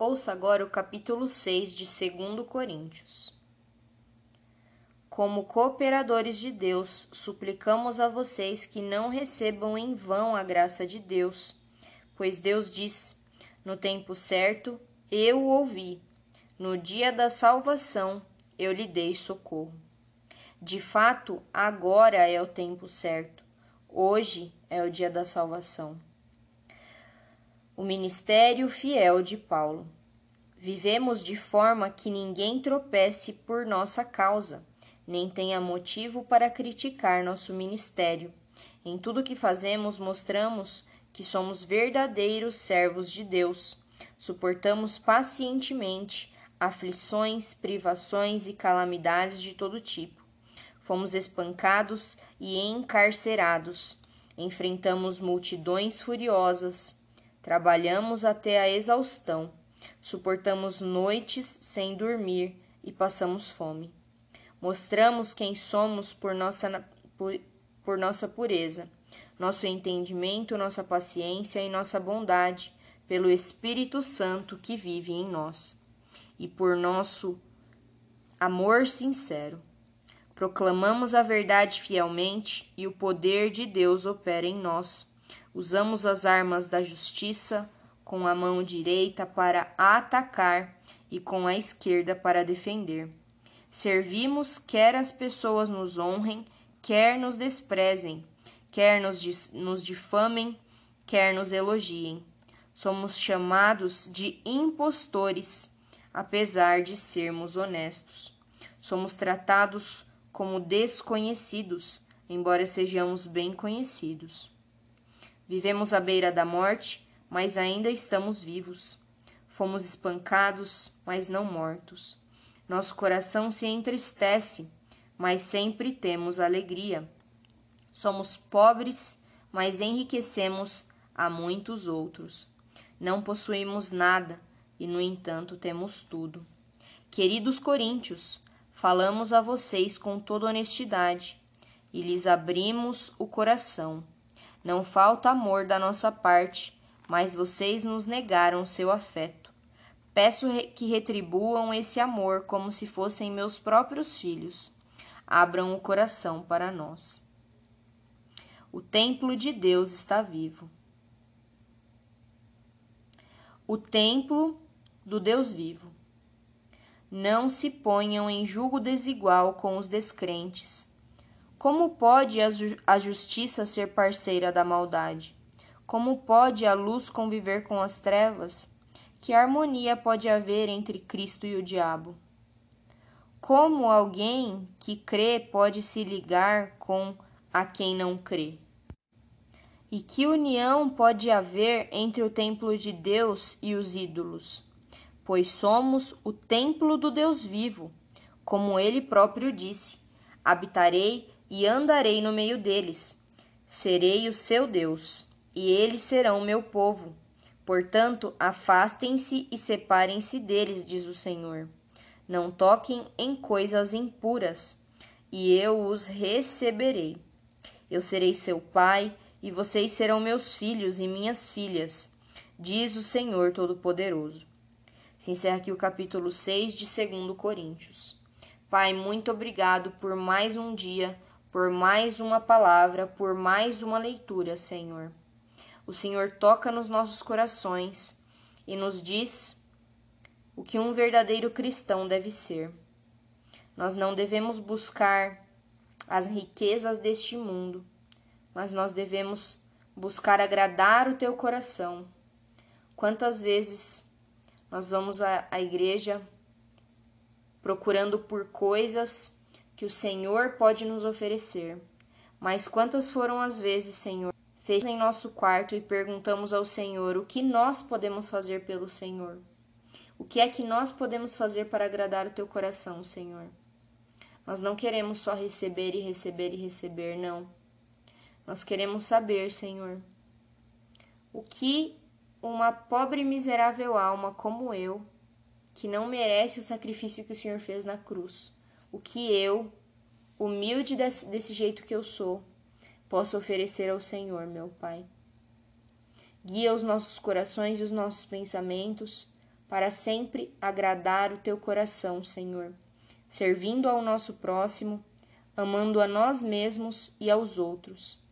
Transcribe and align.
Ouça 0.00 0.30
agora 0.30 0.64
o 0.64 0.70
capítulo 0.70 1.28
6 1.28 1.72
de 1.72 1.84
2 1.84 2.46
Coríntios. 2.46 3.34
Como 5.10 5.42
cooperadores 5.42 6.38
de 6.38 6.52
Deus, 6.52 7.08
suplicamos 7.10 7.98
a 7.98 8.08
vocês 8.08 8.64
que 8.64 8.80
não 8.80 9.08
recebam 9.08 9.76
em 9.76 9.96
vão 9.96 10.36
a 10.36 10.44
graça 10.44 10.86
de 10.86 11.00
Deus, 11.00 11.60
pois 12.14 12.38
Deus 12.38 12.70
diz: 12.70 13.20
No 13.64 13.76
tempo 13.76 14.14
certo 14.14 14.80
eu 15.10 15.40
o 15.40 15.48
ouvi, 15.48 16.00
no 16.56 16.78
dia 16.78 17.10
da 17.10 17.28
salvação 17.28 18.22
eu 18.56 18.70
lhe 18.70 18.86
dei 18.86 19.16
socorro. 19.16 19.74
De 20.62 20.80
fato, 20.80 21.42
agora 21.52 22.18
é 22.18 22.40
o 22.40 22.46
tempo 22.46 22.86
certo, 22.86 23.42
hoje 23.88 24.54
é 24.70 24.80
o 24.80 24.90
dia 24.92 25.10
da 25.10 25.24
salvação. 25.24 26.00
O 27.78 27.84
ministério 27.84 28.68
fiel 28.68 29.22
de 29.22 29.36
Paulo. 29.36 29.86
Vivemos 30.56 31.24
de 31.24 31.36
forma 31.36 31.88
que 31.88 32.10
ninguém 32.10 32.60
tropece 32.60 33.32
por 33.32 33.64
nossa 33.64 34.04
causa, 34.04 34.66
nem 35.06 35.30
tenha 35.30 35.60
motivo 35.60 36.24
para 36.24 36.50
criticar 36.50 37.22
nosso 37.22 37.54
ministério. 37.54 38.34
Em 38.84 38.98
tudo 38.98 39.22
que 39.22 39.36
fazemos, 39.36 39.96
mostramos 40.00 40.86
que 41.12 41.22
somos 41.22 41.62
verdadeiros 41.62 42.56
servos 42.56 43.12
de 43.12 43.22
Deus. 43.22 43.78
Suportamos 44.18 44.98
pacientemente 44.98 46.34
aflições, 46.58 47.54
privações 47.54 48.48
e 48.48 48.54
calamidades 48.54 49.40
de 49.40 49.54
todo 49.54 49.80
tipo. 49.80 50.20
Fomos 50.80 51.14
espancados 51.14 52.18
e 52.40 52.58
encarcerados. 52.58 54.00
Enfrentamos 54.36 55.20
multidões 55.20 56.00
furiosas 56.00 56.98
Trabalhamos 57.42 58.24
até 58.24 58.60
a 58.60 58.68
exaustão, 58.68 59.52
suportamos 60.00 60.80
noites 60.80 61.46
sem 61.46 61.96
dormir 61.96 62.60
e 62.82 62.92
passamos 62.92 63.50
fome. 63.50 63.92
Mostramos 64.60 65.32
quem 65.32 65.54
somos 65.54 66.12
por 66.12 66.34
nossa, 66.34 66.84
por, 67.16 67.38
por 67.84 67.96
nossa 67.96 68.26
pureza, 68.26 68.90
nosso 69.38 69.66
entendimento, 69.66 70.58
nossa 70.58 70.82
paciência 70.82 71.60
e 71.60 71.68
nossa 71.68 72.00
bondade, 72.00 72.72
pelo 73.06 73.30
Espírito 73.30 74.02
Santo 74.02 74.58
que 74.58 74.76
vive 74.76 75.12
em 75.12 75.26
nós, 75.26 75.80
e 76.38 76.48
por 76.48 76.76
nosso 76.76 77.40
amor 78.38 78.86
sincero. 78.86 79.62
Proclamamos 80.34 81.14
a 81.14 81.22
verdade 81.22 81.80
fielmente 81.80 82.72
e 82.76 82.86
o 82.86 82.92
poder 82.92 83.50
de 83.50 83.64
Deus 83.64 84.06
opera 84.06 84.46
em 84.46 84.56
nós 84.56 85.08
Usamos 85.54 86.06
as 86.06 86.24
armas 86.24 86.66
da 86.66 86.82
justiça 86.82 87.68
com 88.04 88.26
a 88.26 88.34
mão 88.34 88.62
direita 88.62 89.26
para 89.26 89.72
atacar 89.76 90.80
e 91.10 91.20
com 91.20 91.46
a 91.46 91.56
esquerda 91.56 92.14
para 92.14 92.44
defender. 92.44 93.10
Servimos 93.70 94.58
quer 94.58 94.94
as 94.94 95.12
pessoas 95.12 95.68
nos 95.68 95.98
honrem, 95.98 96.44
quer 96.80 97.18
nos 97.18 97.36
desprezem, 97.36 98.24
quer 98.70 99.00
nos, 99.00 99.52
nos 99.52 99.84
difamem, 99.84 100.58
quer 101.06 101.34
nos 101.34 101.52
elogiem. 101.52 102.24
Somos 102.72 103.18
chamados 103.18 104.08
de 104.10 104.40
impostores, 104.44 105.74
apesar 106.14 106.82
de 106.82 106.96
sermos 106.96 107.56
honestos. 107.56 108.32
Somos 108.80 109.12
tratados 109.12 110.06
como 110.32 110.60
desconhecidos, 110.60 112.00
embora 112.28 112.64
sejamos 112.64 113.26
bem 113.26 113.52
conhecidos. 113.52 114.50
Vivemos 115.48 115.94
à 115.94 116.00
beira 116.00 116.30
da 116.30 116.44
morte, 116.44 117.08
mas 117.30 117.56
ainda 117.56 117.90
estamos 117.90 118.42
vivos. 118.42 118.98
Fomos 119.48 119.82
espancados, 119.82 120.92
mas 121.06 121.30
não 121.30 121.42
mortos. 121.42 122.18
Nosso 122.68 122.94
coração 122.94 123.50
se 123.50 123.66
entristece, 123.66 124.70
mas 125.16 125.40
sempre 125.40 125.92
temos 125.92 126.38
alegria. 126.38 127.10
Somos 127.90 128.36
pobres, 128.36 129.22
mas 129.50 129.80
enriquecemos 129.80 130.84
a 131.14 131.30
muitos 131.30 131.88
outros. 131.88 132.46
Não 133.00 133.22
possuímos 133.22 133.90
nada 133.90 134.38
e, 134.78 134.86
no 134.86 135.00
entanto, 135.00 135.56
temos 135.56 136.02
tudo. 136.02 136.46
Queridos 137.10 137.58
coríntios, 137.58 138.42
falamos 138.74 139.32
a 139.32 139.40
vocês 139.40 139.96
com 139.96 140.20
toda 140.20 140.46
honestidade 140.46 141.40
e 141.90 142.02
lhes 142.02 142.26
abrimos 142.26 143.14
o 143.18 143.26
coração. 143.26 144.04
Não 144.62 144.82
falta 144.82 145.30
amor 145.30 145.66
da 145.66 145.78
nossa 145.78 146.10
parte, 146.10 146.78
mas 147.08 147.34
vocês 147.34 147.84
nos 147.84 148.06
negaram 148.06 148.64
seu 148.64 148.90
afeto. 148.90 149.52
Peço 150.12 150.48
que 150.74 150.86
retribuam 150.86 151.72
esse 151.72 152.00
amor 152.00 152.44
como 152.44 152.72
se 152.72 152.86
fossem 152.86 153.30
meus 153.30 153.58
próprios 153.58 154.18
filhos. 154.18 154.72
Abram 155.26 155.74
o 155.74 155.80
coração 155.80 156.42
para 156.42 156.72
nós. 156.72 157.22
O 158.72 158.80
templo 158.80 159.36
de 159.36 159.52
Deus 159.52 159.92
está 159.92 160.20
vivo. 160.22 160.68
O 163.66 163.78
templo 163.78 164.60
do 165.04 165.20
Deus 165.20 165.52
vivo. 165.52 165.92
Não 167.10 167.48
se 167.48 167.70
ponham 167.70 168.28
em 168.28 168.44
julgo 168.44 168.80
desigual 168.80 169.54
com 169.54 169.78
os 169.78 169.88
descrentes 169.88 170.87
como 171.58 171.90
pode 171.90 172.38
a 172.86 172.98
justiça 173.00 173.66
ser 173.66 173.88
parceira 173.88 174.52
da 174.52 174.64
maldade? 174.64 175.34
Como 175.84 176.18
pode 176.18 176.64
a 176.64 176.72
luz 176.72 177.10
conviver 177.10 177.64
com 177.64 177.82
as 177.82 177.98
trevas? 177.98 178.68
Que 179.20 179.32
harmonia 179.32 179.96
pode 179.96 180.28
haver 180.28 180.68
entre 180.68 181.00
Cristo 181.00 181.46
e 181.46 181.56
o 181.56 181.62
diabo? 181.62 182.14
Como 183.40 183.90
alguém 183.90 184.68
que 184.78 184.94
crê 184.94 185.40
pode 185.40 185.82
se 185.82 186.04
ligar 186.04 186.78
com 186.78 187.16
a 187.52 187.66
quem 187.66 187.96
não 187.96 188.16
crê? 188.16 188.58
E 189.90 190.00
que 190.00 190.28
união 190.28 190.88
pode 190.88 191.28
haver 191.28 191.88
entre 191.90 192.22
o 192.22 192.30
templo 192.30 192.76
de 192.76 192.92
Deus 192.92 193.58
e 193.60 193.74
os 193.74 193.96
ídolos? 193.96 194.62
Pois 195.24 195.48
somos 195.48 196.14
o 196.22 196.32
templo 196.32 196.96
do 196.96 197.10
Deus 197.10 197.42
vivo, 197.42 197.90
como 198.44 198.78
ele 198.78 199.00
próprio 199.00 199.50
disse: 199.50 199.98
habitarei 200.44 201.28
e 201.50 201.66
andarei 201.66 202.20
no 202.20 202.32
meio 202.32 202.58
deles. 202.58 203.18
Serei 203.66 204.28
o 204.28 204.32
seu 204.32 204.66
Deus, 204.66 205.26
e 205.54 205.70
eles 205.70 206.02
serão 206.02 206.40
meu 206.40 206.62
povo. 206.62 207.14
Portanto, 207.64 208.34
afastem-se 208.38 209.46
e 209.50 209.58
separem-se 209.58 210.38
deles, 210.38 210.84
diz 210.84 211.06
o 211.06 211.14
Senhor. 211.14 211.68
Não 212.26 212.50
toquem 212.50 213.06
em 213.18 213.34
coisas 213.34 213.92
impuras, 213.92 214.82
e 215.30 215.54
eu 215.54 215.86
os 215.86 216.06
receberei. 216.06 217.16
Eu 217.90 218.00
serei 218.00 218.34
seu 218.34 218.60
pai, 218.60 219.14
e 219.42 219.50
vocês 219.50 219.92
serão 219.92 220.20
meus 220.20 220.54
filhos 220.54 220.98
e 220.98 221.06
minhas 221.06 221.48
filhas, 221.48 222.10
diz 222.58 222.96
o 222.96 223.02
Senhor 223.02 223.52
Todo-Poderoso. 223.52 224.46
Se 225.16 225.30
encerra 225.30 225.56
aqui 225.56 225.72
o 225.72 225.76
capítulo 225.76 226.30
6 226.30 226.74
de 226.74 226.84
2 226.84 227.36
Coríntios. 227.36 228.16
Pai, 228.68 228.92
muito 228.92 229.30
obrigado 229.30 229.90
por 230.00 230.14
mais 230.14 230.56
um 230.56 230.74
dia 230.74 231.18
por 231.50 231.70
mais 231.70 232.20
uma 232.20 232.40
palavra, 232.40 233.06
por 233.06 233.34
mais 233.34 233.82
uma 233.82 233.98
leitura, 233.98 234.56
Senhor. 234.56 235.10
O 235.86 235.92
Senhor 235.92 236.32
toca 236.32 236.70
nos 236.70 236.88
nossos 236.88 237.22
corações 237.22 238.22
e 238.66 238.76
nos 238.76 239.02
diz 239.02 239.64
o 240.54 240.62
que 240.62 240.78
um 240.78 240.92
verdadeiro 240.92 241.50
cristão 241.50 242.06
deve 242.06 242.30
ser. 242.30 242.70
Nós 243.76 243.94
não 243.94 244.14
devemos 244.14 244.58
buscar 244.58 245.46
as 246.06 246.26
riquezas 246.26 246.98
deste 246.98 247.36
mundo, 247.36 247.84
mas 248.52 248.72
nós 248.72 248.92
devemos 248.92 249.62
buscar 249.96 250.40
agradar 250.40 251.08
o 251.08 251.16
teu 251.16 251.32
coração. 251.34 252.06
Quantas 252.94 253.40
vezes 253.40 254.04
nós 254.70 254.90
vamos 254.90 255.22
à, 255.22 255.46
à 255.50 255.60
igreja 255.60 256.20
procurando 257.62 258.18
por 258.18 258.46
coisas 258.46 259.37
que 259.78 259.84
o 259.84 259.90
Senhor 259.90 260.54
pode 260.54 260.84
nos 260.84 261.04
oferecer. 261.04 261.80
Mas 262.40 262.66
quantas 262.66 263.08
foram 263.08 263.40
as 263.40 263.60
vezes, 263.60 263.94
Senhor, 263.94 264.34
fez 264.60 264.84
em 264.84 264.98
nosso 264.98 265.30
quarto 265.30 265.72
e 265.72 265.80
perguntamos 265.80 266.52
ao 266.52 266.64
Senhor 266.64 267.16
o 267.16 267.24
que 267.24 267.44
nós 267.44 267.80
podemos 267.80 268.28
fazer 268.28 268.66
pelo 268.66 268.88
Senhor? 268.88 269.38
O 270.18 270.24
que 270.24 270.40
é 270.40 270.48
que 270.48 270.64
nós 270.64 270.90
podemos 270.90 271.32
fazer 271.32 271.66
para 271.66 271.84
agradar 271.84 272.26
o 272.26 272.32
teu 272.32 272.44
coração, 272.44 273.04
Senhor? 273.04 273.46
Nós 274.44 274.60
não 274.60 274.74
queremos 274.74 275.18
só 275.18 275.32
receber 275.32 275.94
e 275.94 276.00
receber 276.00 276.52
e 276.52 276.56
receber, 276.56 277.16
não. 277.16 277.48
Nós 278.44 278.64
queremos 278.64 279.04
saber, 279.04 279.52
Senhor, 279.52 280.02
o 281.32 281.40
que 281.40 281.96
uma 282.42 282.72
pobre 282.72 283.20
e 283.20 283.24
miserável 283.24 283.96
alma 283.96 284.34
como 284.34 284.74
eu, 284.74 285.00
que 285.72 285.86
não 285.86 286.08
merece 286.08 286.58
o 286.58 286.64
sacrifício 286.64 287.24
que 287.24 287.32
o 287.32 287.36
Senhor 287.36 287.60
fez 287.60 287.84
na 287.84 287.96
cruz, 287.96 288.57
o 288.90 288.98
que 288.98 289.32
eu, 289.32 289.72
humilde 290.38 290.96
desse, 290.96 291.26
desse 291.26 291.52
jeito 291.52 291.84
que 291.84 291.94
eu 291.94 292.02
sou, 292.02 292.42
posso 293.08 293.36
oferecer 293.36 293.90
ao 293.90 294.00
Senhor, 294.00 294.46
meu 294.46 294.68
Pai. 294.68 295.04
Guia 296.44 296.72
os 296.72 296.82
nossos 296.82 297.18
corações 297.18 297.80
e 297.80 297.82
os 297.82 297.90
nossos 297.90 298.24
pensamentos 298.24 299.28
para 299.68 299.90
sempre 299.90 300.54
agradar 300.60 301.32
o 301.32 301.38
teu 301.38 301.58
coração, 301.58 302.24
Senhor, 302.24 302.72
servindo 303.28 303.88
ao 303.88 304.00
nosso 304.00 304.34
próximo, 304.34 305.04
amando 305.56 306.00
a 306.00 306.08
nós 306.08 306.40
mesmos 306.40 307.14
e 307.20 307.30
aos 307.30 307.58
outros, 307.58 308.22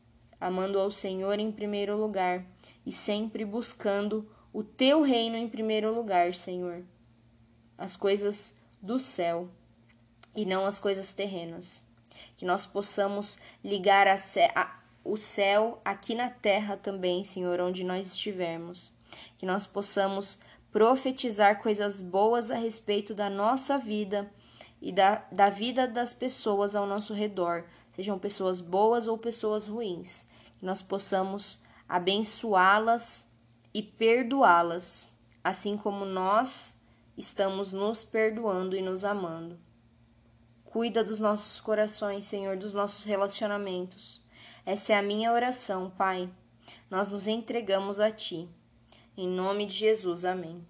amando 0.40 0.78
ao 0.78 0.90
Senhor 0.90 1.38
em 1.38 1.52
primeiro 1.52 1.96
lugar 1.96 2.46
e 2.86 2.92
sempre 2.92 3.44
buscando 3.44 4.26
o 4.52 4.62
teu 4.62 5.02
reino 5.02 5.36
em 5.36 5.48
primeiro 5.48 5.94
lugar, 5.94 6.34
Senhor. 6.34 6.82
As 7.76 7.96
coisas 7.96 8.56
do 8.80 8.98
céu 8.98 9.50
e 10.36 10.44
não 10.44 10.66
as 10.66 10.78
coisas 10.78 11.12
terrenas. 11.12 11.82
Que 12.36 12.44
nós 12.44 12.66
possamos 12.66 13.38
ligar 13.64 14.06
a, 14.06 14.16
a, 14.54 14.78
o 15.02 15.16
céu 15.16 15.80
aqui 15.84 16.14
na 16.14 16.28
terra 16.28 16.76
também, 16.76 17.24
Senhor, 17.24 17.60
onde 17.60 17.82
nós 17.82 18.08
estivermos. 18.08 18.92
Que 19.38 19.46
nós 19.46 19.66
possamos 19.66 20.38
profetizar 20.70 21.62
coisas 21.62 22.02
boas 22.02 22.50
a 22.50 22.56
respeito 22.56 23.14
da 23.14 23.30
nossa 23.30 23.78
vida 23.78 24.30
e 24.80 24.92
da, 24.92 25.24
da 25.32 25.48
vida 25.48 25.88
das 25.88 26.12
pessoas 26.12 26.74
ao 26.74 26.86
nosso 26.86 27.14
redor, 27.14 27.64
sejam 27.94 28.18
pessoas 28.18 28.60
boas 28.60 29.08
ou 29.08 29.16
pessoas 29.16 29.66
ruins. 29.66 30.26
Que 30.58 30.66
nós 30.66 30.82
possamos 30.82 31.58
abençoá-las 31.88 33.30
e 33.72 33.82
perdoá-las, 33.82 35.16
assim 35.42 35.76
como 35.76 36.04
nós 36.04 36.80
estamos 37.16 37.72
nos 37.72 38.04
perdoando 38.04 38.76
e 38.76 38.82
nos 38.82 39.02
amando. 39.04 39.58
Cuida 40.76 41.02
dos 41.02 41.18
nossos 41.18 41.58
corações, 41.58 42.26
Senhor, 42.26 42.54
dos 42.58 42.74
nossos 42.74 43.02
relacionamentos. 43.02 44.20
Essa 44.66 44.92
é 44.92 44.98
a 44.98 45.02
minha 45.02 45.32
oração, 45.32 45.88
Pai. 45.88 46.28
Nós 46.90 47.08
nos 47.08 47.26
entregamos 47.26 47.98
a 47.98 48.10
Ti. 48.10 48.46
Em 49.16 49.26
nome 49.26 49.64
de 49.64 49.72
Jesus, 49.72 50.22
amém. 50.26 50.62